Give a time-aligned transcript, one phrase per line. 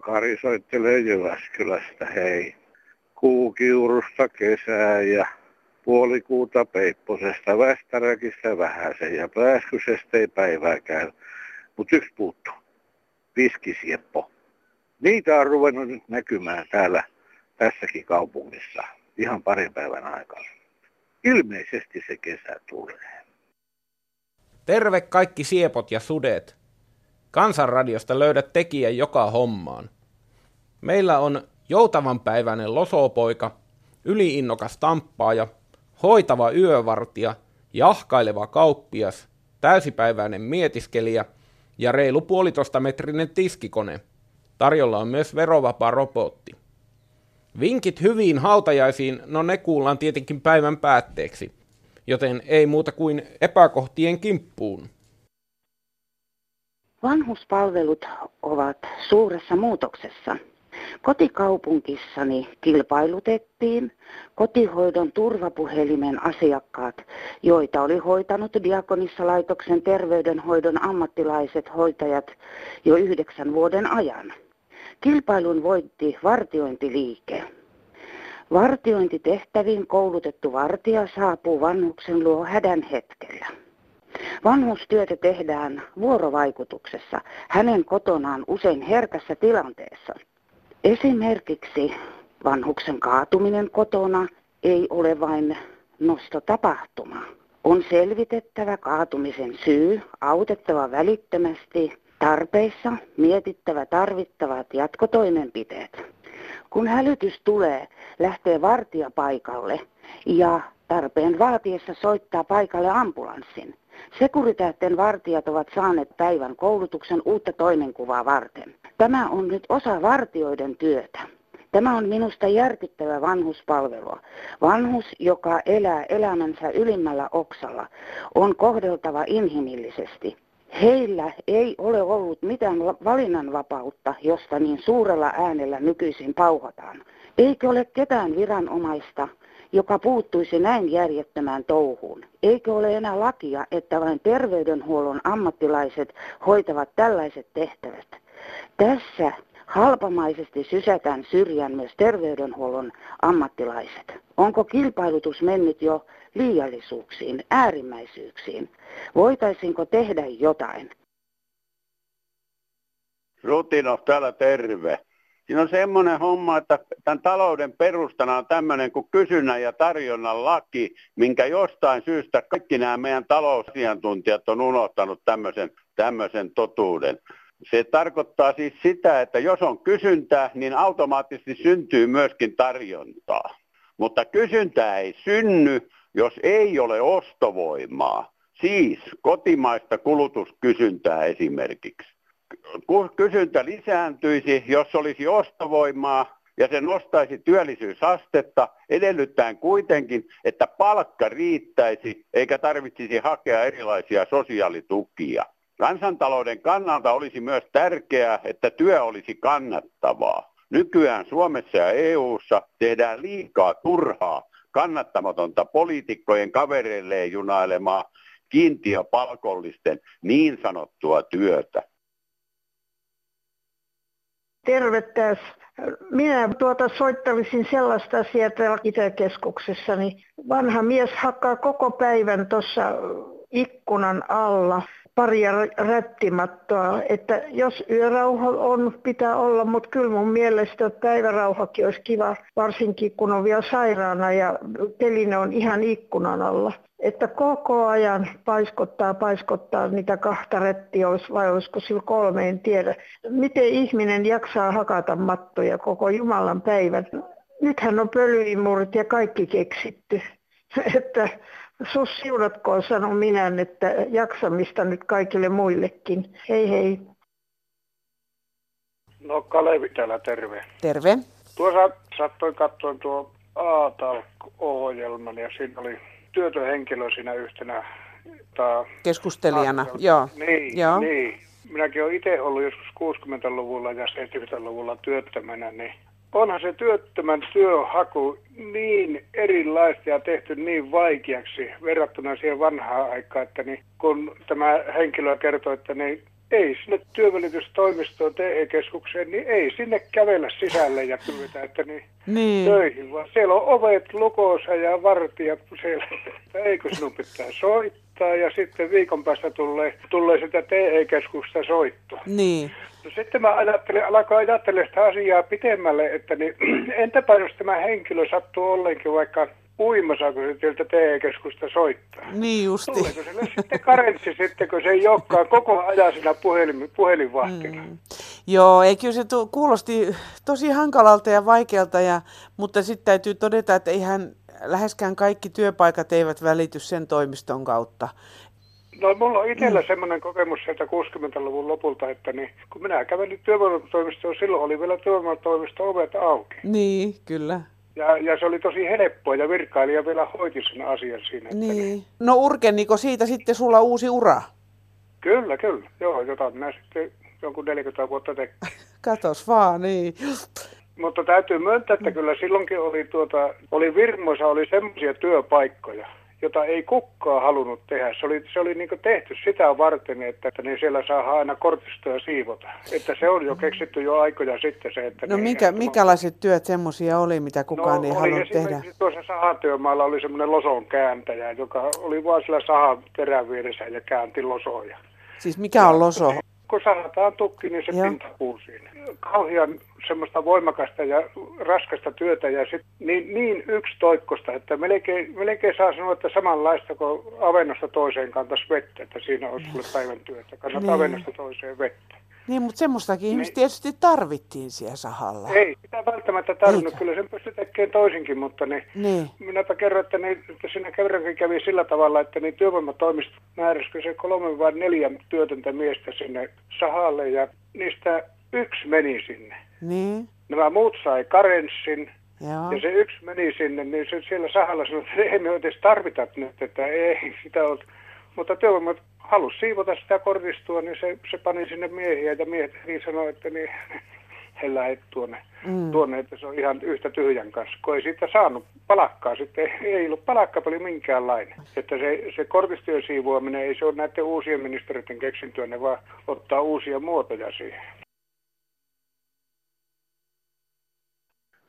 [0.00, 2.54] Kari soittelee Jyväskylästä, hei.
[3.14, 5.26] Kuukiurusta kesää ja
[5.84, 11.12] puolikuuta Peipposesta, Västäräkistä vähäsen ja Pääskysestä ei päivääkään.
[11.76, 12.54] Mutta yksi puuttuu.
[13.36, 14.30] Viskisieppo.
[15.00, 17.04] Niitä on ruvennut nyt näkymään täällä
[17.56, 18.82] tässäkin kaupungissa
[19.18, 20.48] ihan parin päivän aikana.
[21.24, 23.24] Ilmeisesti se kesä tulee.
[24.66, 26.59] Terve kaikki siepot ja sudet.
[27.30, 29.90] Kansanradiosta löydät tekijän joka hommaan.
[30.80, 33.56] Meillä on joutavan päiväinen losopoika,
[34.04, 35.46] yliinnokas tamppaaja,
[36.02, 37.34] hoitava yövartija,
[37.72, 39.28] jahkaileva kauppias,
[39.60, 41.24] täysipäiväinen mietiskelijä
[41.78, 44.00] ja reilu puolitoista metrinen tiskikone.
[44.58, 46.52] Tarjolla on myös verovapaa robotti.
[47.60, 51.52] Vinkit hyviin hautajaisiin, no ne kuullaan tietenkin päivän päätteeksi,
[52.06, 54.88] joten ei muuta kuin epäkohtien kimppuun.
[57.02, 58.08] Vanhuspalvelut
[58.42, 60.36] ovat suuressa muutoksessa.
[61.02, 63.92] Kotikaupunkissani kilpailutettiin
[64.34, 66.94] kotihoidon turvapuhelimen asiakkaat,
[67.42, 72.30] joita oli hoitanut Diakonissalaitoksen terveydenhoidon ammattilaiset hoitajat
[72.84, 74.32] jo yhdeksän vuoden ajan.
[75.00, 77.44] Kilpailun voitti vartiointiliike.
[78.52, 83.46] Vartiointitehtäviin koulutettu vartija saapuu vanhuksen luo hädän hetkellä.
[84.44, 90.14] Vanhustyötä tehdään vuorovaikutuksessa hänen kotonaan usein herkässä tilanteessa.
[90.84, 91.94] Esimerkiksi
[92.44, 94.26] vanhuksen kaatuminen kotona
[94.62, 95.56] ei ole vain
[95.98, 97.22] nostotapahtuma.
[97.64, 106.02] On selvitettävä kaatumisen syy, autettava välittömästi tarpeissa, mietittävä tarvittavat jatkotoimenpiteet.
[106.70, 109.80] Kun hälytys tulee, lähtee vartija paikalle
[110.26, 113.74] ja tarpeen vaatiessa soittaa paikalle ambulanssin.
[114.18, 118.74] Sekuritähten vartijat ovat saaneet päivän koulutuksen uutta toimenkuvaa varten.
[118.98, 121.20] Tämä on nyt osa vartioiden työtä.
[121.72, 124.20] Tämä on minusta järkyttävä vanhuspalvelua.
[124.60, 127.86] Vanhus, joka elää elämänsä ylimmällä oksalla,
[128.34, 130.36] on kohdeltava inhimillisesti.
[130.82, 137.04] Heillä ei ole ollut mitään valinnanvapautta, josta niin suurella äänellä nykyisin pauhataan.
[137.38, 139.28] Eikö ole ketään viranomaista,
[139.72, 142.24] joka puuttuisi näin järjettömään touhuun.
[142.42, 146.14] Eikö ole enää lakia, että vain terveydenhuollon ammattilaiset
[146.46, 148.06] hoitavat tällaiset tehtävät?
[148.76, 149.32] Tässä
[149.66, 152.92] halpamaisesti sysätään syrjään myös terveydenhuollon
[153.22, 154.14] ammattilaiset.
[154.36, 158.70] Onko kilpailutus mennyt jo liiallisuuksiin, äärimmäisyyksiin?
[159.14, 160.90] Voitaisinko tehdä jotain?
[163.42, 164.98] Rutino täällä terve.
[165.50, 170.94] Siinä on semmoinen homma, että tämän talouden perustana on tämmöinen kuin kysynnän ja tarjonnan laki,
[171.16, 177.18] minkä jostain syystä kaikki nämä meidän talousasiantuntijat on unohtanut tämmöisen, tämmöisen totuuden.
[177.70, 183.54] Se tarkoittaa siis sitä, että jos on kysyntää, niin automaattisesti syntyy myöskin tarjontaa.
[183.98, 188.32] Mutta kysyntää ei synny, jos ei ole ostovoimaa.
[188.60, 192.19] Siis kotimaista kulutuskysyntää esimerkiksi
[193.16, 202.58] kysyntä lisääntyisi, jos olisi ostovoimaa ja se nostaisi työllisyysastetta, edellyttäen kuitenkin, että palkka riittäisi eikä
[202.58, 205.44] tarvitsisi hakea erilaisia sosiaalitukia.
[205.78, 210.54] Kansantalouden kannalta olisi myös tärkeää, että työ olisi kannattavaa.
[210.70, 218.04] Nykyään Suomessa ja EU:ssa tehdään liikaa turhaa, kannattamatonta poliitikkojen kavereilleen junailemaa
[218.48, 221.82] kiintiöpalkollisten niin sanottua työtä.
[224.66, 225.44] Terve tässä.
[226.10, 228.24] Minä tuota soittelisin sellaista
[228.56, 232.82] täällä Itäkeskuksessa, niin vanha mies hakkaa koko päivän tuossa
[233.50, 234.82] ikkunan alla
[235.14, 242.36] paria rättimattoa, että jos yörauha on, pitää olla, mutta kyllä mun mielestä päivärauhakin olisi kiva,
[242.56, 244.58] varsinkin kun on vielä sairaana ja
[244.98, 251.80] teline on ihan ikkunan alla että koko ajan paiskottaa, paiskottaa niitä kahta rettiä, vai olisiko
[251.80, 252.94] sillä kolme, en tiedä.
[253.28, 257.06] Miten ihminen jaksaa hakata mattoja koko Jumalan päivän?
[257.62, 260.20] Nythän on pölyimurit ja kaikki keksitty.
[260.96, 261.28] että
[261.92, 266.38] sus siunatkoon, sanon minä, että jaksamista nyt kaikille muillekin.
[266.48, 267.00] Hei hei.
[269.20, 270.64] No Kalevi täällä, terve.
[270.80, 271.18] Terve.
[271.56, 275.98] Tuossa sattoin katsoin tuo A-talk-ohjelman ja siinä oli
[276.32, 277.84] työtön henkilö siinä yhtenä.
[278.56, 280.28] Ta, Keskustelijana, ta, joo.
[280.36, 281.00] Niin, joo.
[281.00, 281.40] niin.
[281.70, 285.94] Minäkin olen itse ollut joskus 60-luvulla ja 70-luvulla työttömänä, niin
[286.32, 288.38] onhan se työttömän työhaku
[288.72, 295.36] niin erilaista ja tehty niin vaikeaksi verrattuna siihen vanhaan aikaan, että niin kun tämä henkilö
[295.36, 301.82] kertoi, että niin ei sinne työvälitystoimistoon TE-keskukseen, niin ei sinne kävellä sisälle ja pyytää, että
[301.82, 302.66] niin, niin.
[302.66, 306.04] töihin, vaan siellä on ovet lukossa ja vartijat siellä,
[306.46, 312.20] että eikö sinun pitää soittaa ja sitten viikon päästä tulee, tulee sitä TE-keskusta soittoa.
[312.26, 312.70] Niin.
[313.04, 316.54] No sitten mä ajattelin, alkaa ajattelemaan sitä asiaa pitemmälle, että niin,
[317.04, 319.46] entäpä jos tämä henkilö sattuu ollenkin vaikka
[319.80, 322.32] uimassa, kun se sieltä TE-keskusta soittaa.
[322.32, 322.92] Niin justi.
[322.92, 327.82] Tuleeko sille sitten karenssi sitten, kun se ei olekaan koko ajan siinä puhelin, puhelinvahtina?
[327.82, 327.98] Mm.
[328.46, 332.20] Joo, ei kyllä se tu- kuulosti tosi hankalalta ja vaikealta, ja,
[332.56, 338.08] mutta sitten täytyy todeta, että eihän läheskään kaikki työpaikat eivät välity sen toimiston kautta.
[339.00, 339.86] No mulla on itsellä mm.
[339.86, 345.90] semmoinen kokemus sieltä 60-luvun lopulta, että niin, kun minä kävelin työvoimatoimistoon, silloin oli vielä työvoimatoimisto
[345.90, 346.54] ovet auki.
[346.62, 347.60] Niin, kyllä.
[347.96, 351.50] Ja, ja se oli tosi helppoa ja virkailija vielä hoiti sen asian siinä.
[351.50, 351.76] Niin.
[351.76, 352.04] niin.
[352.18, 354.42] No urkeniko siitä sitten sulla uusi ura?
[355.20, 355.90] Kyllä, kyllä.
[356.00, 358.48] Joo, jota minä sitten jonkun 40 vuotta tein.
[359.04, 360.14] Katos vaan, niin.
[361.00, 366.06] Mutta täytyy myöntää, että kyllä silloinkin oli, tuota, oli Virmoissa oli semmoisia työpaikkoja,
[366.42, 368.14] jota ei kukaan halunnut tehdä.
[368.20, 372.20] Se oli, se oli niin tehty sitä varten, että, että niin siellä saa aina kortistoja
[372.20, 372.68] siivota.
[372.92, 375.26] Että se on jo keksitty jo aikoja sitten se, että...
[375.26, 378.80] No niin, mikä, minkälaiset työt semmoisia oli, mitä kukaan no, ei halunnut tehdä?
[378.98, 384.42] tuossa sahatyömaalla oli semmoinen loson kääntäjä, joka oli vaan sillä sahan terän vieressä ja käänti
[384.42, 384.98] losoja.
[385.38, 386.32] Siis mikä on loso?
[386.70, 388.08] kun saadaan tukki, niin se Joo.
[388.08, 388.90] pinta puu siinä.
[389.20, 391.22] Kauhean semmoista voimakasta ja
[391.58, 396.94] raskasta työtä ja sit niin, niin yksi toikkosta, että melkein, melkein saa sanoa, että samanlaista
[396.94, 400.56] kuin avennosta toiseen kantaisi vettä, että siinä olisi sulle päivän työtä.
[400.56, 400.92] Kannat niin.
[400.92, 402.20] avennosta toiseen vettä.
[402.48, 403.32] Niin, mutta semmoistakin niin.
[403.32, 405.48] ihmistä tietysti tarvittiin siellä sahalla.
[405.48, 406.94] Ei sitä välttämättä tarvinnut.
[406.98, 409.30] Kyllä sen pystyi tekemään toisinkin, mutta niin, niin.
[409.38, 414.14] minäpä kerron, että, niin, että siinä kerrankin kävi sillä tavalla, että niin työvoimatoimisto määräsikö se
[414.14, 416.50] kolme vai neljä työtöntä miestä sinne
[416.80, 419.56] sahalle ja niistä yksi meni sinne.
[419.80, 420.28] Niin.
[420.48, 422.10] Nämä muut sai karenssin
[422.40, 422.72] Joo.
[422.72, 426.26] ja se yksi meni sinne, niin se siellä sahalla sanoi, että ei me edes tarvita
[426.36, 427.84] nyt, että ei sitä ole.
[428.36, 433.00] Mutta työvoimat halusi siivota sitä kortistua, niin se, se pani sinne miehiä ja miehet niin
[433.04, 433.68] sanoi, että niin,
[434.62, 435.90] he lähet tuonne, mm.
[435.90, 439.36] tuonne, että se on ihan yhtä tyhjän kanssa, kun ei siitä saanut palakkaa.
[439.36, 441.54] Sitten ei ollut palakkapeli minkäänlainen.
[441.76, 446.60] Että se, se kortistojen siivoaminen ei se ole näiden uusien ministeriöiden keksintyä, ne vaan ottaa
[446.60, 447.80] uusia muotoja siihen.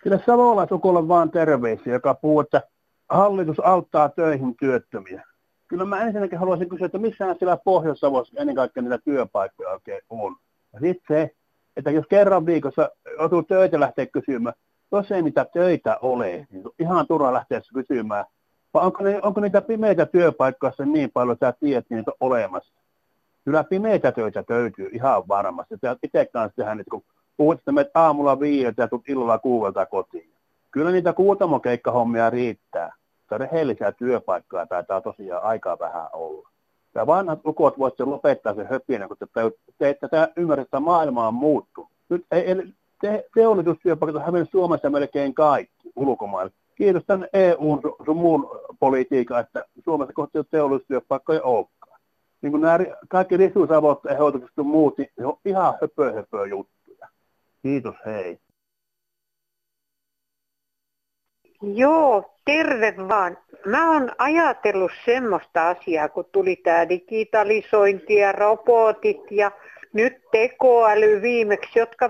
[0.04, 2.62] Kyllä Savolaisukolle vaan terveisiä, joka puhuu, että
[3.10, 5.24] hallitus auttaa töihin työttömiä
[5.72, 10.36] kyllä mä ensinnäkin haluaisin kysyä, että missä siellä Pohjois-Savossa ennen kaikkea niitä työpaikkoja oikein on.
[10.74, 11.36] Ja sitten se,
[11.78, 12.90] että jos kerran viikossa
[13.20, 14.56] joutuu töitä lähteä kysymään,
[14.92, 18.26] jos ei niitä töitä ole, niin ihan turha lähteä kysymään.
[18.74, 22.18] Vai onko, ne, onko niitä pimeitä työpaikkoja niin paljon, että sä tiedät, että niitä on
[22.20, 22.74] olemassa?
[23.46, 25.76] Kyllä pimeitä töitä löytyy ihan varmasti.
[25.82, 27.04] Sä itse kanssa tehdä nyt, kun
[27.54, 30.32] että menet aamulla viideltä ja tulet illalla kuuvelta kotiin.
[30.72, 32.92] Kyllä niitä kuutamokeikkahommia riittää
[33.32, 36.50] mutta rehellisiä työpaikkoja taitaa tosiaan aika vähän olla.
[36.96, 39.28] Ja vanhat ukot voisivat lopettaa sen höpinä, kun te,
[39.78, 41.90] te, te, te ymmärrätte, että maailma on muuttunut.
[42.10, 42.56] Nyt ei, ei,
[43.02, 46.52] te, teollisuustyöpaikat on hävinnyt Suomessa melkein kaikki ulkomaille.
[46.76, 52.00] Kiitos tämän EUn sun muun politiikan, että Suomessa kohti teollisuustyöpaikkoja olekaan.
[52.42, 56.48] Niin kuin nämä kaikki risuusavot ja hoitotukset ja muut, niin ne on ihan höpö, höpö
[56.48, 56.81] juttuja.
[57.62, 58.38] Kiitos, hei.
[61.62, 63.38] Joo, terve vaan.
[63.66, 69.52] Mä oon ajatellut semmoista asiaa, kun tuli tämä digitalisointi ja robotit ja
[69.94, 72.10] nyt tekoäly viimeksi, jotka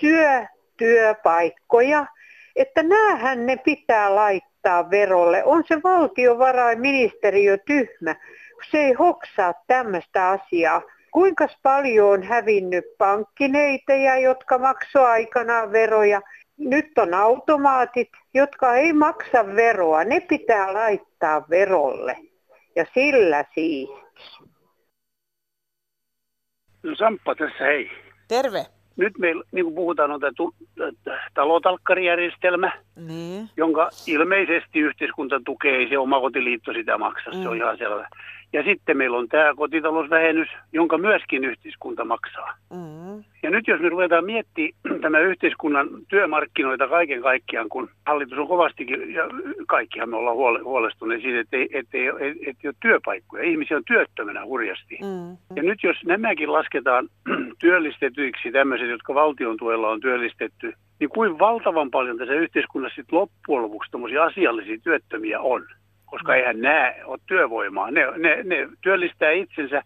[0.00, 2.06] syö työpaikkoja,
[2.56, 5.44] että näähän ne pitää laittaa verolle.
[5.44, 8.14] On se valtiovarainministeriö tyhmä,
[8.54, 10.82] kun se ei hoksaa tämmöistä asiaa.
[11.16, 16.20] Kuinka paljon on hävinnyt pankkineitejä, jotka maksoivat aikanaan veroja–
[16.58, 20.04] nyt on automaatit, jotka ei maksa veroa.
[20.04, 22.16] Ne pitää laittaa verolle.
[22.76, 23.90] Ja sillä siis.
[26.82, 27.90] No Samppa tässä hei.
[28.28, 28.66] Terve.
[28.96, 30.32] Nyt meillä, niin kuin puhutaan, on tämä
[31.34, 33.50] talotalkkarijärjestelmä, niin.
[33.56, 37.42] jonka ilmeisesti yhteiskunta tukee, ei se omakotiliitto sitä maksa, mm.
[37.42, 37.62] se on mm.
[37.62, 38.08] ihan selvä.
[38.56, 42.54] Ja sitten meillä on tämä kotitalousvähennys, jonka myöskin yhteiskunta maksaa.
[42.70, 43.24] Mm.
[43.42, 49.14] Ja nyt jos me ruvetaan miettimään tämä yhteiskunnan työmarkkinoita kaiken kaikkiaan, kun hallitus on kovastikin,
[49.14, 49.22] ja
[49.66, 53.44] kaikkihan me ollaan huolestuneet siitä, että ei, että ei, että ei ole työpaikkoja.
[53.44, 54.98] Ihmisiä on työttömänä hurjasti.
[55.02, 55.36] Mm.
[55.56, 57.08] Ja nyt jos nämäkin lasketaan
[57.60, 63.62] työllistetyiksi, tämmöiset, jotka valtion tuella on työllistetty, niin kuin valtavan paljon tässä yhteiskunnassa sitten loppujen
[63.62, 65.66] lopuksi asiallisia työttömiä on
[66.06, 67.90] koska eihän nämä ole työvoimaa.
[67.90, 69.82] Ne, ne, ne työllistää itsensä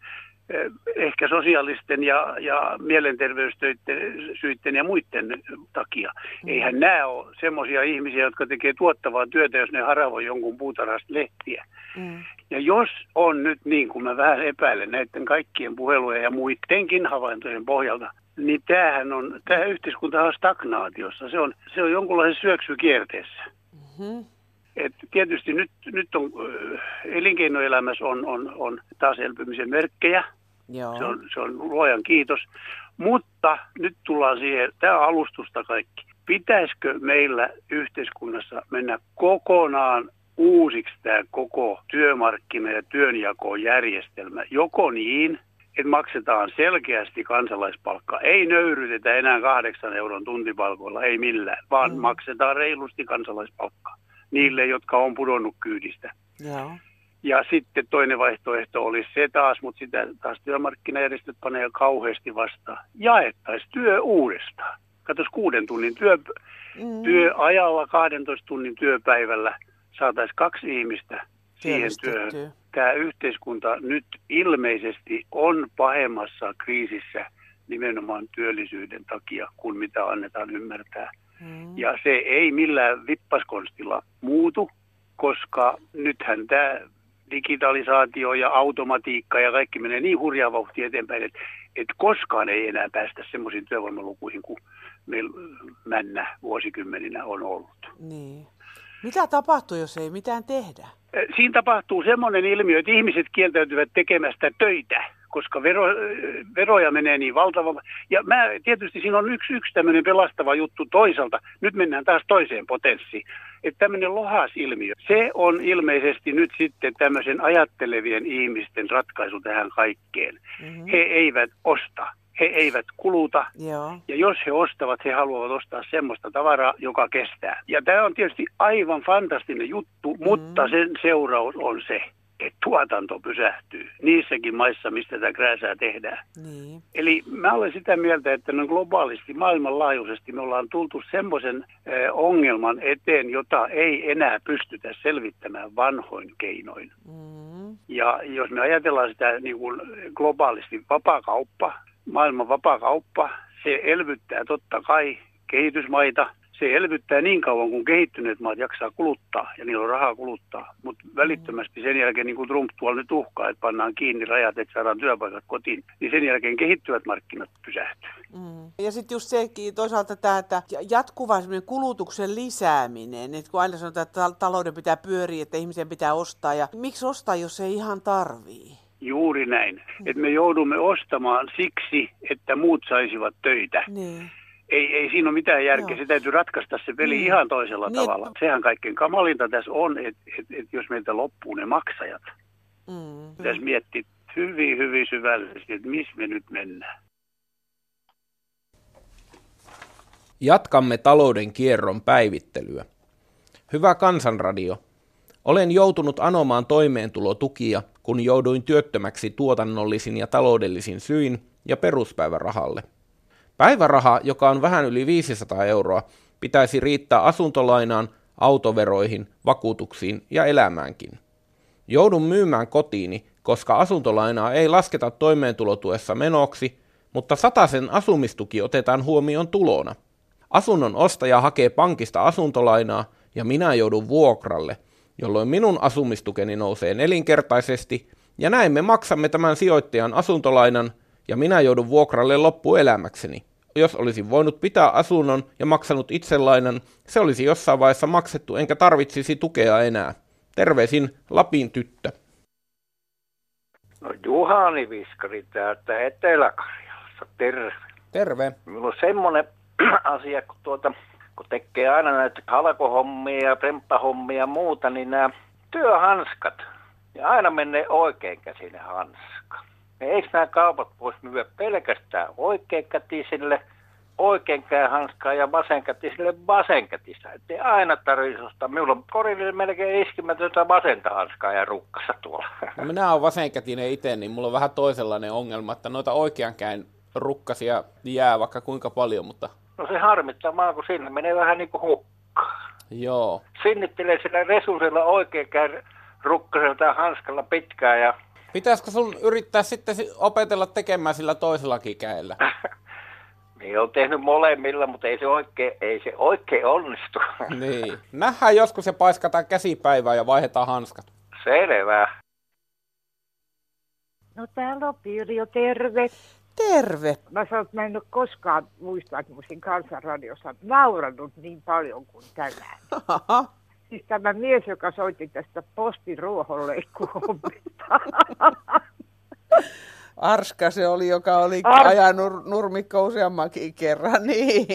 [0.96, 6.12] ehkä sosiaalisten ja, ja mielenterveyssyiden ja muiden takia.
[6.42, 6.48] Mm.
[6.48, 11.64] Eihän nämä ole semmoisia ihmisiä, jotka tekee tuottavaa työtä, jos ne haravoi jonkun puutarhasta lehtiä.
[11.96, 12.24] Mm.
[12.50, 17.64] Ja jos on nyt niin kuin mä vähän epäilen näiden kaikkien puhelujen ja muidenkin havaintojen
[17.64, 21.28] pohjalta, niin tämähän on, tämä yhteiskunta on stagnaatiossa.
[21.28, 23.42] Se on, se on jonkunlaisen syöksykierteessä.
[23.72, 24.24] Mm-hmm.
[24.76, 26.30] Et tietysti nyt, nyt on,
[27.04, 30.24] elinkeinoelämässä on, on, on taas elpymisen merkkejä.
[30.68, 30.98] Joo.
[30.98, 32.40] Se, on, se on luojan kiitos.
[32.96, 36.02] Mutta nyt tullaan siihen, tämä on alustusta kaikki.
[36.26, 44.42] Pitäisikö meillä yhteiskunnassa mennä kokonaan uusiksi tämä koko työmarkkina- ja työnjakojärjestelmä?
[44.50, 45.38] Joko niin,
[45.78, 48.20] että maksetaan selkeästi kansalaispalkkaa.
[48.20, 52.00] Ei nöyrytetä enää kahdeksan euron tuntipalkoilla, ei millään, vaan mm.
[52.00, 53.96] maksetaan reilusti kansalaispalkkaa
[54.30, 56.12] niille, jotka on pudonnut kyydistä.
[56.40, 56.72] Joo.
[57.22, 62.78] Ja sitten toinen vaihtoehto olisi se taas, mutta sitä taas työmarkkinajärjestöt panee kauheasti vastaan.
[62.94, 64.80] Jaettaisiin työ uudestaan.
[65.02, 67.02] Katsos kuuden tunnin työ, mm.
[67.04, 69.58] työajalla, 12 tunnin työpäivällä
[69.98, 72.52] saataisiin kaksi ihmistä siihen työhön.
[72.74, 77.26] Tämä yhteiskunta nyt ilmeisesti on pahemmassa kriisissä
[77.68, 81.10] nimenomaan työllisyyden takia kuin mitä annetaan ymmärtää.
[81.40, 81.78] Mm.
[81.78, 84.70] Ja se ei millään vippaskonstilla muutu,
[85.16, 86.80] koska nythän tämä
[87.30, 91.38] digitalisaatio ja automatiikka ja kaikki menee niin hurjaa vauhtia eteenpäin, että,
[91.76, 94.58] että koskaan ei enää päästä semmoisiin työvoimalukuihin kuin
[95.06, 95.30] meillä
[95.84, 97.90] männä vuosikymmeninä on ollut.
[97.98, 98.46] Niin.
[99.02, 100.86] Mitä tapahtuu, jos ei mitään tehdä?
[101.36, 105.82] Siinä tapahtuu semmoinen ilmiö, että ihmiset kieltäytyvät tekemästä töitä koska vero,
[106.56, 107.80] veroja menee niin valtavan.
[108.10, 111.38] Ja mä, tietysti siinä on yksi, yksi tämmöinen pelastava juttu toisaalta.
[111.60, 113.22] Nyt mennään taas toiseen potenssiin.
[113.64, 120.34] Että tämmöinen lohasilmiö, se on ilmeisesti nyt sitten tämmöisen ajattelevien ihmisten ratkaisu tähän kaikkeen.
[120.62, 120.86] Mm-hmm.
[120.92, 122.06] He eivät osta
[122.40, 123.46] he eivät kuluta.
[123.58, 123.92] Joo.
[124.08, 127.62] Ja jos he ostavat, he haluavat ostaa semmoista tavaraa, joka kestää.
[127.68, 130.24] Ja tämä on tietysti aivan fantastinen juttu, mm.
[130.24, 132.00] mutta sen seuraus on se,
[132.40, 136.18] että tuotanto pysähtyy niissäkin maissa, mistä tätä krääsää tehdään.
[136.36, 136.82] Niin.
[136.94, 141.64] Eli mä olen sitä mieltä, että noin globaalisti, maailmanlaajuisesti me ollaan tultu semmoisen
[142.12, 146.92] ongelman eteen, jota ei enää pystytä selvittämään vanhoin keinoin.
[147.04, 147.76] Mm.
[147.88, 149.80] Ja jos me ajatellaan sitä niin kuin
[150.14, 151.72] globaalisti vapaakauppa,
[152.12, 153.30] maailman vapaakauppa,
[153.62, 155.18] se elvyttää totta kai
[155.50, 160.74] kehitysmaita– se elvyttää niin kauan, kun kehittyneet maat jaksaa kuluttaa ja niillä on rahaa kuluttaa.
[160.82, 164.74] Mutta välittömästi sen jälkeen, niin kuin Trump tuolla nyt uhkaa, että pannaan kiinni rajat, että
[164.74, 168.10] saadaan työpaikat kotiin, niin sen jälkeen kehittyvät markkinat pysähtyy.
[168.32, 168.84] Mm.
[168.84, 171.34] Ja sitten just se toisaalta tämä, että jatkuva
[171.66, 176.68] kulutuksen lisääminen, että kun aina sanotaan, että talouden pitää pyöriä, että ihmisen pitää ostaa, ja
[176.76, 178.78] miksi ostaa, jos ei ihan tarvii?
[179.00, 179.74] Juuri näin.
[179.74, 180.06] Mm.
[180.06, 183.84] Että me joudumme ostamaan siksi, että muut saisivat töitä.
[183.88, 184.30] Niin
[184.70, 185.96] ei, ei siinä ole mitään järkeä.
[185.96, 187.26] Se täytyy ratkaista se peli niin.
[187.26, 187.96] ihan toisella niin.
[187.96, 188.32] tavalla.
[188.40, 192.22] Sehän kaikkein kamalinta tässä on, että et, et jos meiltä loppuu ne maksajat.
[192.86, 193.36] Mm.
[193.36, 194.02] Pitäisi miettiä
[194.36, 197.02] hyvin, hyvin syvällisesti, että missä me nyt mennään.
[200.40, 202.84] Jatkamme talouden kierron päivittelyä.
[203.72, 204.78] Hyvä kansanradio.
[205.44, 212.82] Olen joutunut anomaan toimeentulotukia, kun jouduin työttömäksi tuotannollisin ja taloudellisin syin ja peruspäivärahalle–
[213.60, 216.02] Päiväraha, joka on vähän yli 500 euroa,
[216.40, 221.10] pitäisi riittää asuntolainaan, autoveroihin, vakuutuksiin ja elämäänkin.
[221.88, 226.78] Joudun myymään kotiini, koska asuntolainaa ei lasketa toimeentulotuessa menoksi,
[227.12, 227.36] mutta
[227.66, 229.94] sen asumistuki otetaan huomioon tulona.
[230.50, 234.76] Asunnon ostaja hakee pankista asuntolainaa ja minä joudun vuokralle,
[235.18, 240.92] jolloin minun asumistukeni nousee nelinkertaisesti ja näin me maksamme tämän sijoittajan asuntolainan
[241.28, 247.44] ja minä joudun vuokralle loppuelämäkseni jos olisin voinut pitää asunnon ja maksanut itselainan, se olisi
[247.44, 250.14] jossain vaiheessa maksettu enkä tarvitsisi tukea enää.
[250.56, 252.12] Terveisin Lapin tyttö.
[254.00, 257.72] No Juhani Viskari täältä Etelä-Karjalassa, terve.
[258.12, 258.52] Terve.
[258.66, 259.44] Minulla on semmoinen
[260.04, 260.92] asia, kun, tuota,
[261.36, 265.30] kun tekee aina näitä halkohommia ja premppahommia ja muuta, niin nämä
[265.70, 266.54] työhanskat,
[267.14, 269.69] ja aina menee oikein käsinen hanska.
[270.00, 273.62] Eikö nämä kaupat voisi myyä pelkästään oikeinkätisille
[274.18, 277.32] oikeinkään hanskaa ja vasenkätisille vasenkätistä.
[277.32, 278.68] Että ei aina tarvitsisi ostaa.
[278.68, 282.48] Minulla on korille melkein iskimätöntä vasenta hanskaa ja rukkassa tuolla.
[282.76, 287.84] No minä olen vasenkätinen itse, niin mulla on vähän toisenlainen ongelma, että noita oikeankään rukkasia
[288.04, 289.48] jää vaikka kuinka paljon, mutta...
[289.78, 292.70] No se harmittaa vaan, kun sinne menee vähän niin kuin hukkaan.
[292.90, 293.42] Joo.
[293.62, 295.82] Sinnittelee sillä resursilla oikeankään
[296.22, 298.14] rukkaselta hanskalla pitkään ja
[298.52, 302.36] Pitäisikö sun yrittää sitten opetella tekemään sillä toisellakin käellä?
[303.54, 307.18] Minä olen tehnyt molemmilla, mutta ei se oikein, ei se oikein onnistu.
[307.60, 307.98] Niin.
[308.12, 311.06] Nähdään joskus se paiskataan käsipäivää ja vaihdetaan hanskat.
[311.44, 312.20] Selvä.
[314.34, 316.06] No täällä on Pirjo, terve.
[316.56, 317.16] Terve.
[317.30, 322.24] Mä sanon, että mä en ole koskaan muista, että olisin kansanradiossa nauranut niin paljon kuin
[322.34, 322.78] tänään.
[323.90, 326.18] Siis tämä mies, joka soitti tästä postin.
[330.16, 334.26] Arska se oli, joka oli Ar- ajanut nurmikko useammankin kerran.
[334.26, 334.66] Niin.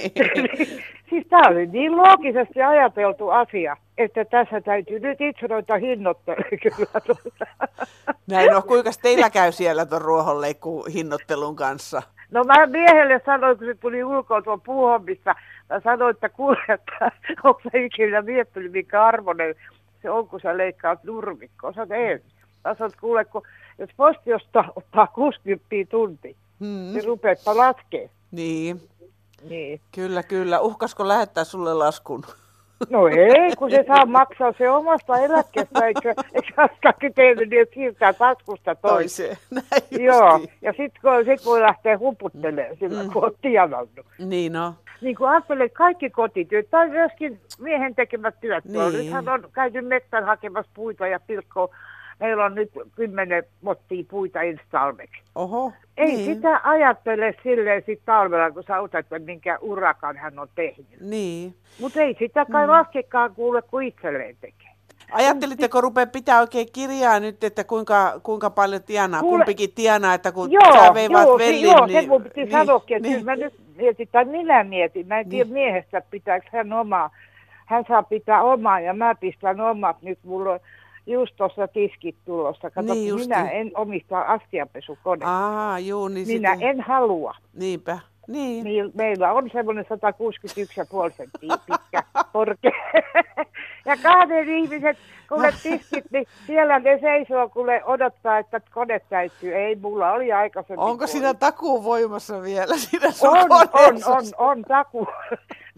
[1.09, 7.17] siis tämä oli niin loogisesti ajateltu asia, että tässä täytyy nyt itse noita hinnoitteluja kyllä.
[8.27, 12.01] Näin no, kuinka teillä käy siellä tuon ruohonleikku hinnoittelun kanssa?
[12.31, 15.35] No mä miehelle sanoin, kun se tuli ulkoa tuon puuhommissa,
[15.69, 17.11] mä sanoin, että kuule, että
[17.43, 19.55] onko sä ikinä miettinyt, mikä arvoinen
[20.01, 21.73] se on, kun sä leikkaat nurmikkoa.
[21.73, 22.19] Sä ei.
[22.63, 23.41] Mä sanoin, että kuule, kun
[23.79, 26.93] jos posti ottaa, ottaa 60 tunti, hmm.
[26.93, 28.09] niin rupeatpa laskee.
[28.31, 28.81] Niin.
[29.49, 29.81] Niin.
[29.91, 30.59] Kyllä, kyllä.
[30.59, 32.25] Uhkasko lähettää sulle laskun?
[32.89, 38.13] No ei, kun se saa maksaa se omasta eläkkeestä, eikö, eikö kaikki tehnyt niin, siirtää
[38.13, 39.37] taskusta toiseen.
[39.51, 43.11] Näin Joo, ja sitten kun, sit voi lähteä huputtelemaan sillä, mm.
[43.11, 44.05] kun on tienannut.
[44.19, 44.73] Niin no.
[45.01, 48.65] Niin kuin ajattelee, kaikki kotityöt, tai myöskin miehen tekemät työt.
[48.65, 48.93] Niin.
[48.93, 51.69] Nythän on käyty metsän hakemassa puita ja pilkkoa
[52.19, 55.21] meillä on nyt kymmenen mottia puita ensi talveksi.
[55.35, 56.35] Oho, Ei niin.
[56.35, 61.01] sitä ajattele silleen sit talvella, kun sä otat, että minkä urakan hän on tehnyt.
[61.01, 61.55] Niin.
[61.79, 62.71] Mutta ei sitä kai mm.
[62.71, 64.69] laskekaan kuule, kun itselleen tekee.
[65.11, 70.31] Ajattelitteko rupea pitää oikein kirjaa nyt, että kuinka, kuinka paljon tienaa, Kuule, kumpikin tienaa, että
[70.31, 72.01] kun joo, sä veivaat joo, vellin, joo, niin...
[72.01, 73.25] se mun piti niin, sanoakin, että niin.
[73.25, 75.53] mä nyt mietin, tai minä mietin, mä en tiedä Niin.
[75.53, 77.09] miehestä pitääkö hän omaa,
[77.65, 80.59] hän saa pitää omaa ja mä pistän omat, nyt mulla on
[81.07, 83.29] just tuossa tiskit tulossa, kato, Niin justiin.
[83.29, 85.31] minä en omista astianpesukonetta.
[85.31, 86.69] Aa, juu, niin minä sitä...
[86.69, 87.35] en halua.
[87.53, 88.63] Niinpä, niin.
[88.63, 92.71] Niin, meillä on semmoinen 161,5 senttiä pitkä korkea.
[93.85, 94.97] ja kahden ihmiset,
[95.29, 99.55] kun ne tiskit, niin siellä ne seisoo, kun ne odottaa, että kone täyttyy.
[99.55, 100.79] Ei, mulla oli aikaisemmin.
[100.79, 104.11] Onko siinä takuu voimassa vielä siinä sun on, on, koneessa?
[104.11, 105.07] on, on taku.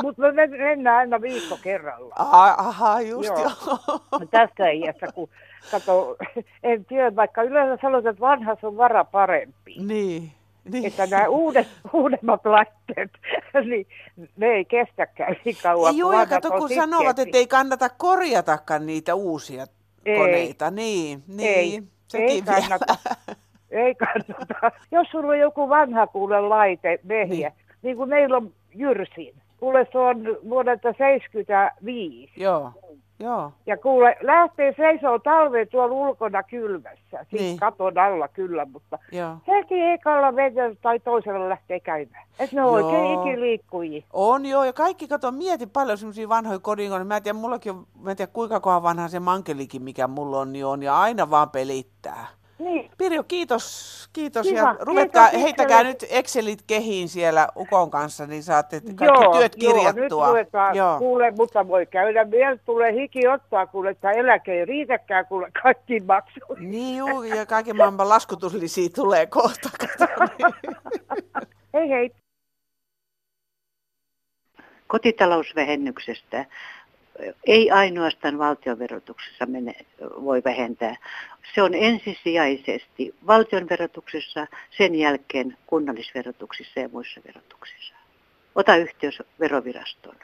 [0.03, 2.11] Mutta me men- mennään aina viikko kerrallaan.
[2.59, 3.39] Aha, just Joo.
[3.39, 4.27] joo.
[4.31, 5.29] Tässä iässä, kun
[5.71, 6.17] kato,
[6.63, 9.75] en tiedä, vaikka yleensä sanotaan, että vanhas on vara parempi.
[9.79, 10.31] Niin.
[10.71, 10.85] niin.
[10.85, 13.11] Että nämä uudet, uudemmat laitteet,
[13.69, 13.87] niin
[14.37, 15.97] ne ei kestäkään niin kauan.
[15.97, 19.65] Joo, ja kato, kun sanovat, että ei kannata korjatakaan niitä uusia
[20.05, 20.17] Ei.
[20.17, 20.71] koneita.
[20.71, 21.49] Niin, niin.
[21.49, 22.61] Ei, Sekin ei vielä.
[22.61, 22.95] kannata.
[23.71, 24.71] Ei kannata.
[24.91, 29.33] Jos sulla on joku vanha kuule laite, vehje, niin, niin kuin meillä on Jyrsin.
[29.59, 32.33] Kuule se on vuodelta 75.
[32.43, 32.71] Joo,
[33.19, 33.51] joo.
[33.65, 37.25] Ja kuule, lähtee seisoo talveen tuolla ulkona kylmässä.
[37.29, 37.57] Siis Niin.
[37.59, 39.35] katon alla kyllä, mutta Joo.
[39.47, 42.27] heti ekalla vedellä tai toisella lähtee käymään.
[42.39, 42.87] Et ne on Joo.
[42.89, 44.03] oikein ikiliikkujia.
[44.13, 47.05] On joo, ja kaikki, kato, mieti paljon semmoisia vanhoja kodinkoneja.
[47.05, 50.39] Mä en tiedä, mullakin on, mä en tiedä kuinka kohan vanha se mankelikin, mikä mulla
[50.39, 52.27] on, niin on, ja aina vaan pelittää.
[52.59, 52.91] Niin.
[52.97, 54.47] Pirjo, kiitos, kiitos.
[54.47, 55.91] Kiva, ja ruvetkaa, kiitos heittäkää itselle.
[55.93, 60.27] nyt Excelit kehiin siellä Ukon kanssa, niin saatte kaikki joo, työt Joo, nyt kirjattua.
[60.27, 60.97] ruvetaan, Joo.
[60.99, 65.99] kuule, mutta voi käydä vielä, tulee hiki ottaa, kuule, että eläke ei riitäkään, kuule, kaikki
[65.99, 66.71] maksuihin.
[66.71, 69.69] Niin juu, ja kaiken maailman laskutuslisia tulee kohta.
[69.79, 70.13] kato.
[71.73, 72.11] Hei hei.
[74.87, 76.45] kotitalousvähennyksestä
[77.45, 80.95] ei ainoastaan valtionverotuksessa mene, voi vähentää.
[81.55, 87.93] Se on ensisijaisesti valtionverotuksessa, sen jälkeen kunnallisverotuksissa ja muissa verotuksissa.
[88.55, 90.15] Ota yhteys verovirastoon.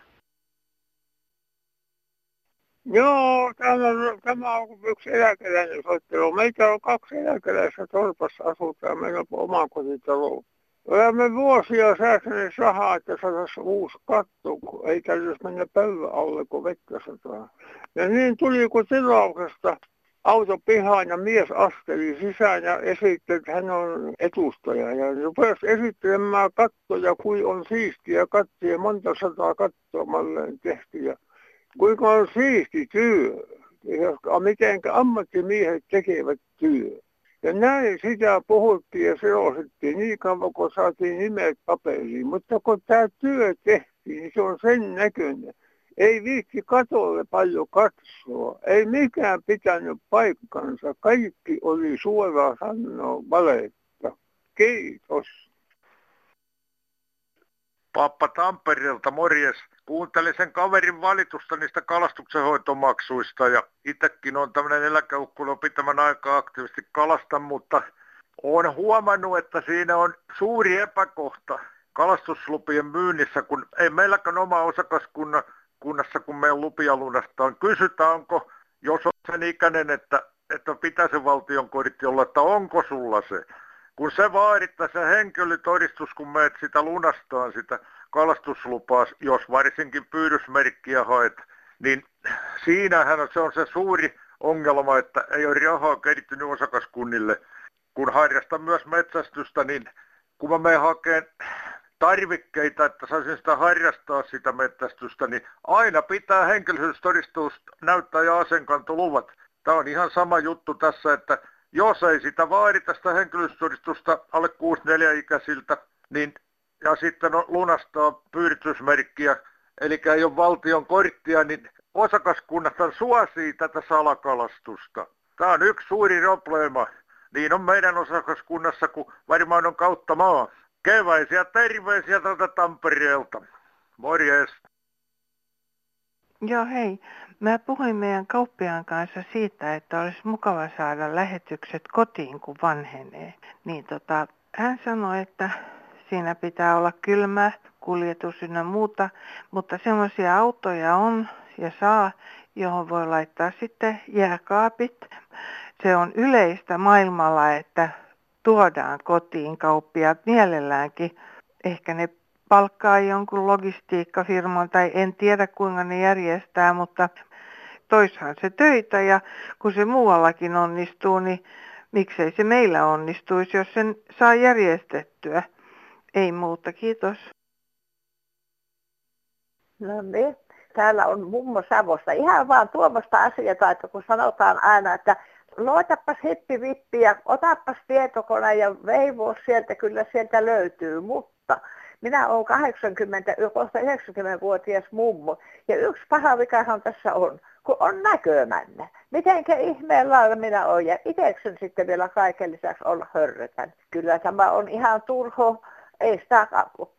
[2.86, 3.77] Joo, tämä,
[4.23, 6.32] tämä on yksi eläkeläinen soittelu.
[6.32, 10.43] Meitä on kaksi eläkeläistä torpassa asutaan, meillä on oma kotitalo.
[10.88, 16.63] Olemme vuosia säästäneet rahaa, että saataisiin uusi katto, kun ei täytyisi mennä pöydän alle, kun
[16.63, 17.50] vettä sataa.
[17.96, 19.78] Ja niin tuli kun tilauksesta
[20.24, 24.91] auto pihaan ja mies asteli sisään ja esitti, että hän on etustaja.
[24.91, 30.98] Ja rupesi esittelemään kattoja, kuin on siistiä kattoja, monta sataa kattoa malleen tehty.
[30.98, 31.15] Ja
[31.78, 33.48] kuinka on siisti työ,
[33.84, 37.00] ja miten ammattimiehet tekevät työ.
[37.43, 42.27] Ja näin sitä puhuttiin ja selostettiin niin kauan, kun saatiin nimet paperiin.
[42.27, 45.53] Mutta kun tämä työ tehtiin, niin se on sen näköinen.
[45.97, 48.60] Ei viitti katolle paljon katsoa.
[48.67, 50.95] Ei mikään pitänyt paikkansa.
[50.99, 54.17] Kaikki oli suoraan sanoa valetta.
[54.56, 55.27] Kiitos.
[57.93, 59.58] Pappa Tampereelta, morjes.
[59.86, 67.41] Kuuntelin sen kaverin valitusta niistä kalastuksenhoitomaksuista ja itsekin on tämmöinen eläkeukkulu pitämän aika aktiivisesti kalastan,
[67.41, 67.82] mutta
[68.43, 71.60] olen huomannut, että siinä on suuri epäkohta
[71.93, 77.56] kalastuslupien myynnissä, kun ei meilläkään oma osakaskunnassa, kun meidän lupia lunastaan.
[77.56, 80.24] Kysytään, onko, jos on sen ikäinen, että,
[80.56, 83.46] että pitää se valtion kortti olla, että onko sulla se.
[83.96, 87.80] Kun se vaadittaa se henkilötodistus, kun meet sitä lunastaan sitä
[88.13, 91.38] kalastuslupaa, jos varsinkin pyydysmerkkiä haet,
[91.80, 92.04] niin
[92.65, 97.41] siinähän se on se suuri ongelma, että ei ole rahaa kertynyt osakaskunnille.
[97.93, 99.89] Kun harrastan myös metsästystä, niin
[100.38, 101.26] kun mä menen hakemaan
[101.99, 109.32] tarvikkeita, että saisin sitä harrastaa sitä metsästystä, niin aina pitää henkilöstodistus näyttää ja asenkantoluvat.
[109.63, 111.38] Tämä on ihan sama juttu tässä, että
[111.71, 115.78] jos ei sitä vaadita sitä henkilöstodistusta alle 64-ikäisiltä,
[116.10, 116.34] niin
[116.84, 119.36] ja sitten lunastaa pyyditysmerkkiä,
[119.82, 125.08] eli ei ole valtion korttia, niin osakaskunnat suosii tätä salakalastusta.
[125.38, 126.88] Tämä on yksi suuri probleema.
[127.34, 130.48] Niin on meidän osakaskunnassa, kun varmaan on kautta maa.
[130.84, 133.41] Keväisiä terveisiä tätä Tampereelta.
[133.98, 134.50] Morjes.
[136.41, 137.00] Joo, hei.
[137.39, 143.34] Mä puhuin meidän kauppiaan kanssa siitä, että olisi mukava saada lähetykset kotiin, kun vanhenee.
[143.65, 145.50] Niin tota, hän sanoi, että
[146.09, 149.09] siinä pitää olla kylmä kuljetus ynnä muuta,
[149.51, 152.11] mutta semmoisia autoja on ja saa,
[152.55, 155.05] johon voi laittaa sitten jääkaapit.
[155.83, 157.89] Se on yleistä maailmalla, että
[158.43, 161.17] tuodaan kotiin kauppiaat mielelläänkin.
[161.63, 162.09] Ehkä ne
[162.49, 167.09] palkkaa jonkun logistiikkafirman tai en tiedä kuinka ne järjestää, mutta
[167.87, 169.21] toishan se töitä ja
[169.59, 171.43] kun se muuallakin onnistuu, niin
[171.91, 175.43] miksei se meillä onnistuisi, jos sen saa järjestettyä.
[176.13, 177.17] Ei muuta, kiitos.
[179.80, 180.38] No niin,
[180.76, 182.12] täällä on mummo Savosta.
[182.12, 185.15] Ihan vaan tuommoista asiaa, että kun sanotaan aina, että
[185.58, 191.60] loitapas hippi ja otapas tietokone ja veivoo sieltä, kyllä sieltä löytyy, mutta
[192.02, 198.88] minä olen 80, kohta 90-vuotias mummo ja yksi paha vikahan tässä on, kun on näkömännä.
[199.12, 203.73] Mitenkä ihmeen lailla minä olen ja itseksen sitten vielä kaiken lisäksi olla hörrötän.
[203.91, 205.62] Kyllä tämä on ihan turho
[205.99, 206.47] ei sitä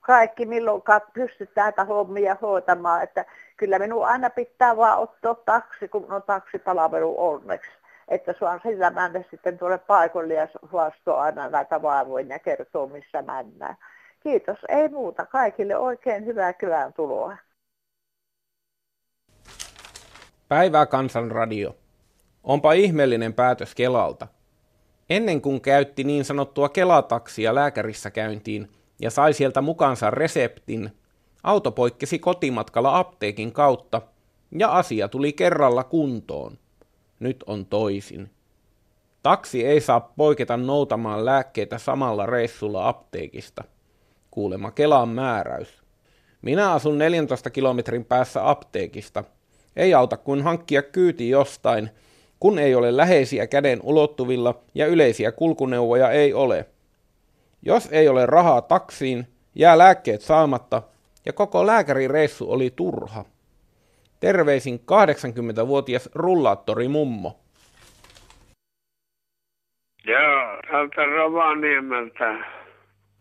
[0.00, 3.24] kaikki milloinkaan pysty näitä hommia hoitamaan, että
[3.57, 7.70] kyllä minun aina pitää vaan ottaa taksi, kun on taksipalvelu onneksi.
[8.09, 13.22] Että saan sillä mennä sitten tuolle paikalle ja suostua aina näitä vaivoja ja kertoa, missä
[13.22, 13.76] mennään.
[14.22, 15.26] Kiitos, ei muuta.
[15.26, 17.37] Kaikille oikein hyvää kylään tuloa.
[20.48, 21.76] Päivää Kansanradio.
[22.42, 24.26] Onpa ihmeellinen päätös Kelalta.
[25.11, 28.68] Ennen kuin käytti niin sanottua Kelataksia lääkärissä käyntiin,
[29.00, 30.90] ja sai sieltä mukaansa reseptin,
[31.42, 34.02] auto poikkesi kotimatkalla apteekin kautta
[34.59, 36.59] ja asia tuli kerralla kuntoon.
[37.20, 38.30] Nyt on toisin.
[39.22, 43.64] Taksi ei saa poiketa noutamaan lääkkeitä samalla reissulla apteekista.
[44.30, 45.83] Kuulema Kelan määräys.
[46.42, 49.24] Minä asun 14 kilometrin päässä apteekista.
[49.76, 51.90] Ei auta kuin hankkia kyyti jostain,
[52.40, 56.66] kun ei ole läheisiä käden ulottuvilla ja yleisiä kulkuneuvoja ei ole–
[57.64, 60.83] jos ei ole rahaa taksiin, jää lääkkeet saamatta
[61.27, 63.24] ja koko lääkärireissu oli turha.
[64.20, 67.40] Terveisin 80-vuotias rullaattori mummo.
[70.07, 72.44] Joo, täältä Rovaniemeltä.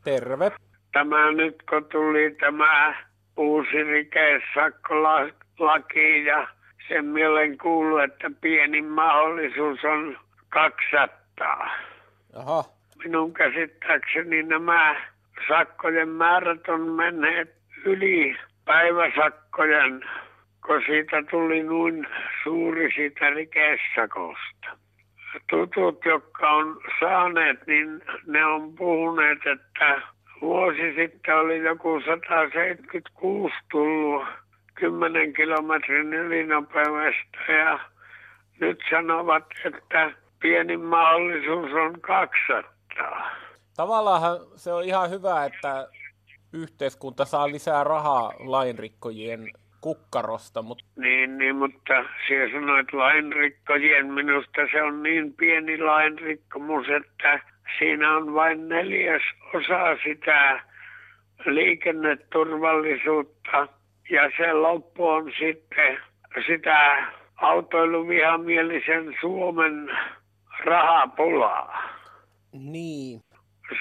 [0.04, 0.52] Terve.
[0.92, 2.96] Tämä nyt kun tuli tämä
[3.38, 6.48] uusi rikesakkolaki ja
[6.88, 10.18] sen mielen kuuluu, että pienin mahdollisuus on
[10.50, 11.70] 200.
[12.34, 12.64] Aha
[13.04, 14.96] minun käsittääkseni nämä
[15.48, 20.06] sakkojen määrät on menneet yli päiväsakkojen,
[20.66, 22.08] kun siitä tuli noin
[22.44, 24.78] suuri siitä rikesakosta.
[25.50, 30.02] Tutut, jotka on saaneet, niin ne on puhuneet, että
[30.42, 34.28] vuosi sitten oli joku 176 tullut
[34.76, 37.80] 10 kilometrin ylinopeudesta ja
[38.60, 42.73] nyt sanovat, että pienin mahdollisuus on 200 haittaa.
[43.76, 44.22] Tavallaan
[44.56, 45.88] se on ihan hyvä, että
[46.54, 49.52] yhteiskunta saa lisää rahaa lainrikkojien
[49.82, 50.62] kukkarosta.
[50.62, 50.86] Mutta...
[50.96, 51.94] Niin, niin, mutta
[52.28, 57.40] sinä sanoit lainrikkojien, minusta se on niin pieni lainrikkomus, että
[57.80, 59.22] siinä on vain neljäs
[59.54, 60.64] osa sitä
[61.46, 63.68] liikenneturvallisuutta
[64.10, 65.98] ja se loppu on sitten
[66.48, 69.98] sitä autoiluvihamielisen Suomen
[70.66, 71.84] rahapulaa.
[72.54, 73.22] Niin.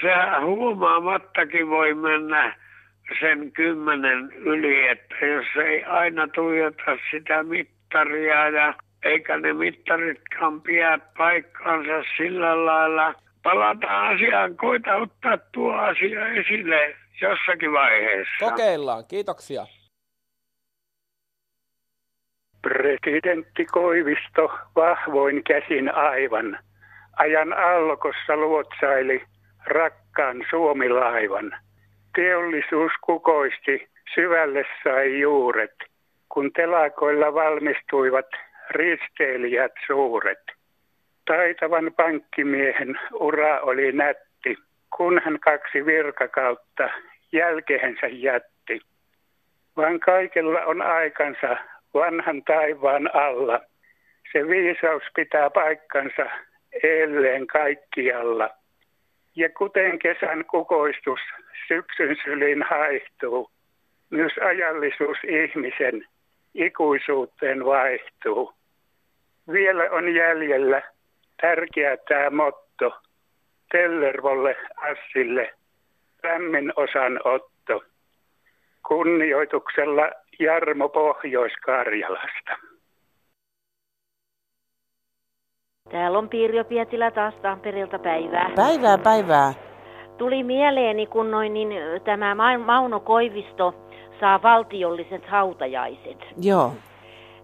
[0.01, 2.57] Se huomaamattakin voi mennä
[3.19, 10.99] sen kymmenen yli, että jos ei aina tuijota sitä mittaria ja eikä ne mittaritkaan pidä
[11.17, 13.13] paikkaansa sillä lailla.
[13.43, 18.49] Palataan asiaan, koita ottaa tuo asia esille jossakin vaiheessa.
[18.49, 19.65] Kokeillaan, kiitoksia.
[22.61, 26.59] Presidentti Koivisto vahvoin käsin aivan.
[27.17, 29.23] Ajan allokossa luotsaili
[29.65, 31.51] rakkaan Suomilaivan.
[32.15, 35.75] Teollisuus kukoisti, syvälle sai juuret,
[36.29, 38.25] kun telakoilla valmistuivat
[38.69, 40.39] risteilijät suuret.
[41.25, 44.57] Taitavan pankkimiehen ura oli nätti,
[44.97, 46.89] kun hän kaksi virkakautta
[47.31, 48.81] jälkeensä jätti.
[49.77, 51.57] Vaan kaikella on aikansa
[51.93, 53.59] vanhan taivaan alla.
[54.31, 56.25] Se viisaus pitää paikkansa
[56.83, 58.49] edelleen kaikkialla.
[59.35, 61.19] Ja kuten kesän kukoistus
[61.67, 63.49] syksyn syliin haihtuu,
[64.09, 66.07] myös ajallisuus ihmisen
[66.53, 68.53] ikuisuuteen vaihtuu.
[69.51, 70.81] Vielä on jäljellä
[71.41, 73.01] tärkeä tämä motto,
[73.71, 75.53] Tellervolle Assille,
[76.23, 77.83] lämmin osanotto.
[78.87, 82.72] Kunnioituksella Jarmo Pohjois-Karjalasta.
[85.93, 88.51] Täällä on Pirjo Pietilä taas Tampereelta päivää.
[88.55, 89.53] Päivää, päivää.
[90.17, 91.69] Tuli mieleeni, kun noin niin,
[92.03, 93.75] tämä Mauno Koivisto
[94.19, 96.17] saa valtiolliset hautajaiset.
[96.41, 96.71] Joo.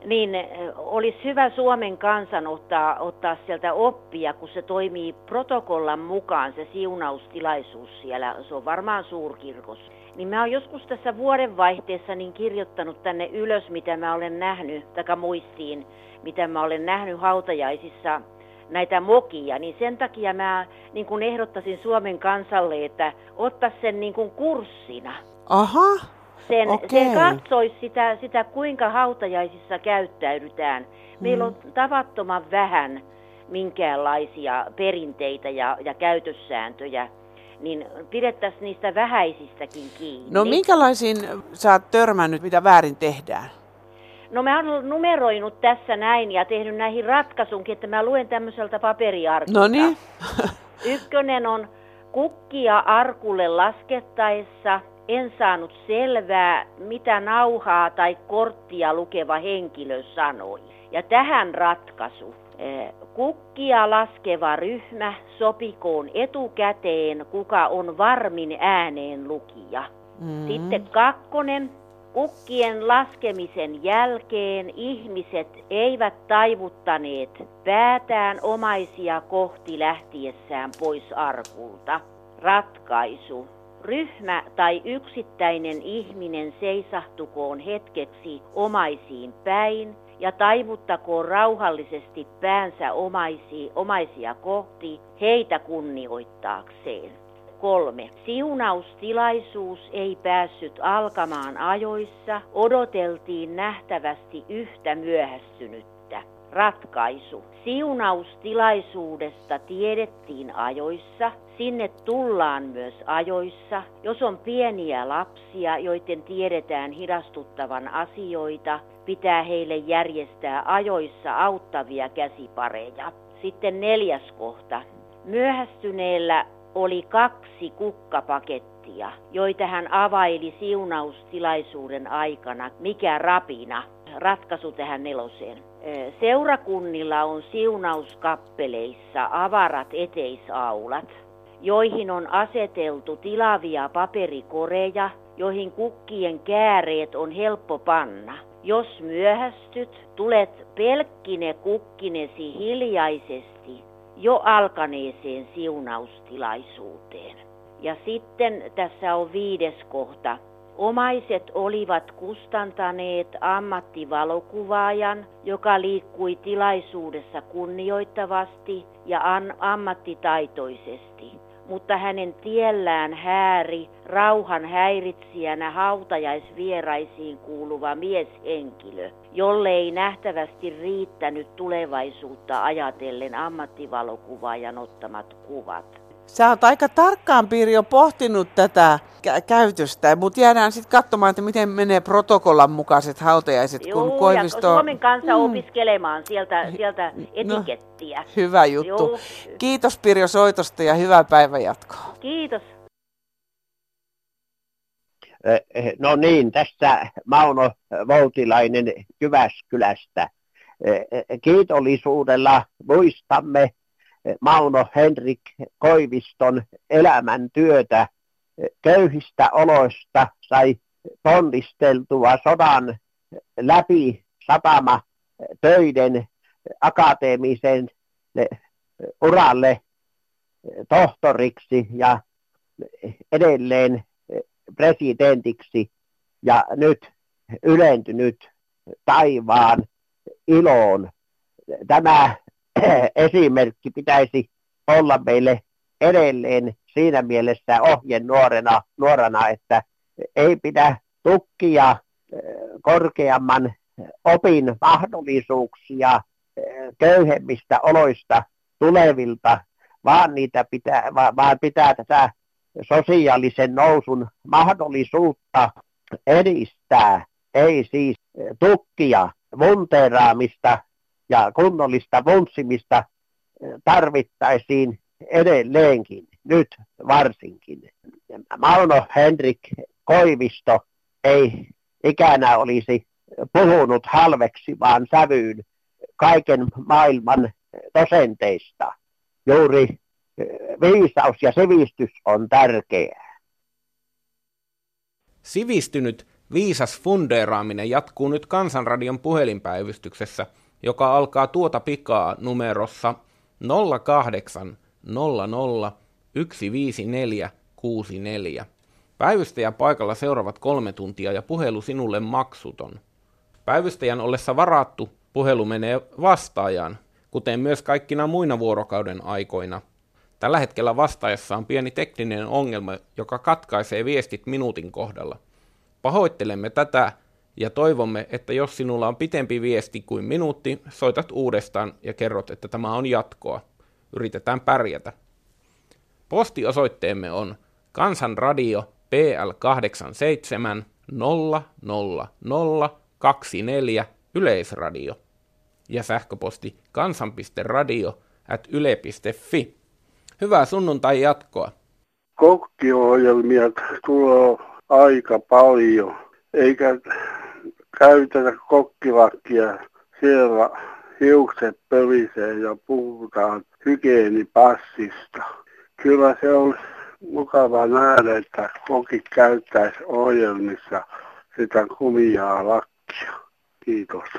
[0.05, 0.29] Niin
[0.77, 7.89] olisi hyvä Suomen kansan ottaa, ottaa sieltä oppia, kun se toimii protokollan mukaan se siunaustilaisuus
[8.01, 8.35] siellä.
[8.47, 9.91] Se on varmaan suurkirkos.
[10.15, 15.15] Niin mä oon joskus tässä vuodenvaihteessa niin kirjoittanut tänne ylös, mitä mä olen nähnyt, taka
[15.15, 15.85] muistiin,
[16.23, 18.21] mitä mä olen nähnyt hautajaisissa
[18.69, 24.13] näitä mokia, niin sen takia mä niin kuin ehdottaisin Suomen kansalle, että ottaa sen niin
[24.13, 25.13] kuin kurssina.
[25.49, 26.05] Aha,
[26.47, 26.89] sen, okay.
[26.89, 30.87] sen katsoisi sitä, sitä, kuinka hautajaisissa käyttäydytään.
[31.19, 31.71] Meillä on mm.
[31.71, 33.01] tavattoman vähän
[33.49, 37.09] minkäänlaisia perinteitä ja, ja käytössääntöjä,
[37.59, 40.31] niin pidettäisiin niistä vähäisistäkin kiinni.
[40.31, 41.17] No minkälaisiin
[41.53, 43.58] sä oot törmännyt, mitä väärin tehdään?
[44.31, 49.59] No mä oon numeroinut tässä näin ja tehnyt näihin ratkaisunkin, että mä luen tämmöiseltä paperiarkulta.
[49.59, 49.97] No niin.
[50.93, 51.67] Ykkönen on
[52.11, 60.59] kukkia arkulle laskettaessa en saanut selvää, mitä nauhaa tai korttia lukeva henkilö sanoi.
[60.91, 62.35] Ja tähän ratkaisu.
[63.13, 69.83] Kukkia laskeva ryhmä sopikoon etukäteen, kuka on varmin ääneen lukija.
[70.19, 70.47] Mm.
[70.47, 71.71] Sitten kakkonen.
[72.19, 77.29] Kukkien laskemisen jälkeen ihmiset eivät taivuttaneet
[77.65, 82.01] päätään omaisia kohti lähtiessään pois arkulta.
[82.41, 83.47] Ratkaisu.
[83.81, 92.93] Ryhmä tai yksittäinen ihminen seisahtukoon hetkeksi omaisiin päin ja taivuttakoon rauhallisesti päänsä
[93.75, 97.28] omaisia, kohti heitä kunnioittaakseen.
[97.61, 98.09] Kolme.
[98.25, 106.21] Siunaustilaisuus ei päässyt alkamaan ajoissa, odoteltiin nähtävästi yhtä myöhästynyttä.
[106.51, 107.43] Ratkaisu.
[107.63, 113.83] Siunaustilaisuudesta tiedettiin ajoissa, sinne tullaan myös ajoissa.
[114.03, 123.11] Jos on pieniä lapsia, joiden tiedetään hidastuttavan asioita, pitää heille järjestää ajoissa auttavia käsipareja.
[123.41, 124.81] Sitten neljäs kohta.
[125.25, 126.45] Myöhästyneellä
[126.75, 132.71] oli kaksi kukkapakettia, joita hän availi siunaustilaisuuden aikana.
[132.79, 133.83] Mikä rapina?
[134.15, 135.57] Ratkaisu tähän neloseen.
[136.19, 141.09] Seurakunnilla on siunauskappeleissa avarat eteisaulat,
[141.61, 148.37] joihin on aseteltu tilavia paperikoreja, joihin kukkien kääreet on helppo panna.
[148.63, 153.88] Jos myöhästyt, tulet pelkkine kukkinesi hiljaisesti
[154.19, 157.37] jo alkaneeseen siunaustilaisuuteen.
[157.81, 160.37] Ja sitten tässä on viides kohta.
[160.77, 169.21] Omaiset olivat kustantaneet ammattivalokuvaajan, joka liikkui tilaisuudessa kunnioittavasti ja
[169.59, 171.31] ammattitaitoisesti
[171.69, 183.35] mutta hänen tiellään hääri rauhan häiritsijänä hautajaisvieraisiin kuuluva mieshenkilö, jolle ei nähtävästi riittänyt tulevaisuutta ajatellen
[183.35, 186.08] ammattivalokuvaajan ottamat kuvat.
[186.33, 191.69] Sä oot aika tarkkaan Pirjo pohtinut tätä kä- käytöstä, mutta jäädään sitten katsomaan, että miten
[191.69, 194.67] menee protokollan mukaiset hautajaiset, Joo, kun Koivisto...
[194.67, 195.43] ja Suomen kanssa mm.
[195.43, 198.19] opiskelemaan sieltä, sieltä no, etikettiä.
[198.19, 199.07] No, hyvä juttu.
[199.07, 199.19] Joo.
[199.57, 202.13] Kiitos Pirjo soitosta ja hyvää päivänjatkoa.
[202.19, 202.61] Kiitos.
[205.99, 207.71] No niin, tässä Mauno
[208.07, 210.29] Voutilainen Jyväskylästä.
[211.41, 213.69] Kiitollisuudella muistamme
[214.41, 215.41] Mauno Henrik
[215.77, 218.07] Koiviston elämäntyötä.
[218.81, 220.75] Köyhistä oloista sai
[221.23, 222.97] ponnisteltua sodan
[223.59, 225.01] läpi satama
[225.61, 226.27] töiden
[226.81, 227.89] akateemisen
[229.21, 229.81] uralle
[230.89, 232.21] tohtoriksi ja
[233.31, 234.03] edelleen
[234.75, 235.91] presidentiksi
[236.41, 237.11] ja nyt
[237.63, 238.49] ylentynyt
[239.05, 239.83] taivaan
[240.47, 241.09] iloon.
[241.87, 242.35] Tämä
[243.15, 244.49] esimerkki pitäisi
[244.87, 245.61] olla meille
[246.01, 249.83] edelleen siinä mielessä ohje nuorena, nuorana, että
[250.35, 251.95] ei pidä tukkia
[252.81, 253.73] korkeamman
[254.23, 256.21] opin mahdollisuuksia
[256.97, 258.43] köyhemmistä oloista
[258.79, 259.61] tulevilta,
[260.05, 262.31] vaan, niitä pitää, vaan pitää tätä
[262.81, 265.71] sosiaalisen nousun mahdollisuutta
[266.27, 268.15] edistää, ei siis
[268.59, 270.77] tukkia, munteeraamista
[271.29, 273.03] ja kunnollista munssimista
[273.83, 274.99] tarvittaisiin
[275.31, 276.67] edelleenkin, nyt
[277.07, 277.81] varsinkin.
[278.57, 279.59] Mauno Henrik
[280.03, 280.79] Koivisto
[281.23, 281.67] ei
[282.03, 283.07] ikänä olisi
[283.53, 285.63] puhunut halveksi vaan sävyyn
[286.15, 287.53] kaiken maailman
[287.99, 288.91] dosenteista.
[289.45, 289.87] Juuri
[290.37, 290.47] eh,
[290.81, 293.39] viisaus ja sivistys on tärkeää.
[295.41, 300.45] Sivistynyt viisas fundeeraaminen jatkuu nyt Kansanradion puhelinpäivystyksessä,
[300.83, 303.15] joka alkaa tuota pikaa numerossa
[304.03, 305.91] 08 00
[306.33, 308.65] 154 64.
[309.17, 312.99] Päivystäjä paikalla seuraavat kolme tuntia ja puhelu sinulle maksuton.
[313.65, 316.97] Päivystäjän ollessa varattu puhelu menee vastaajaan,
[317.31, 319.81] kuten myös kaikkina muina vuorokauden aikoina.
[320.39, 325.39] Tällä hetkellä vastaajassa on pieni tekninen ongelma, joka katkaisee viestit minuutin kohdalla.
[326.01, 327.11] Pahoittelemme tätä
[327.59, 332.67] ja toivomme, että jos sinulla on pitempi viesti kuin minuutti, soitat uudestaan ja kerrot, että
[332.67, 333.61] tämä on jatkoa.
[334.15, 335.13] Yritetään pärjätä.
[336.29, 337.55] Postiosoitteemme on
[337.91, 340.83] Kansanradio PL87
[342.41, 345.15] 00024 Yleisradio
[345.89, 349.77] ja sähköposti kansan.radio at yle.fi.
[350.41, 351.71] Hyvää sunnuntai jatkoa.
[352.35, 353.71] Kokkiohjelmia
[354.05, 354.57] tulee
[354.89, 356.15] aika paljon,
[356.53, 356.99] eikä
[357.99, 359.77] käytetä kokkilakkia
[360.19, 360.69] siellä
[361.19, 365.43] hiukset pölisee ja puhutaan hygienipassista.
[366.01, 366.77] Kyllä se on
[367.19, 371.03] mukava nähdä, että kokit käyttäisi ohjelmissa
[371.55, 373.33] sitä kumiaa lakkia.
[373.85, 374.29] Kiitos.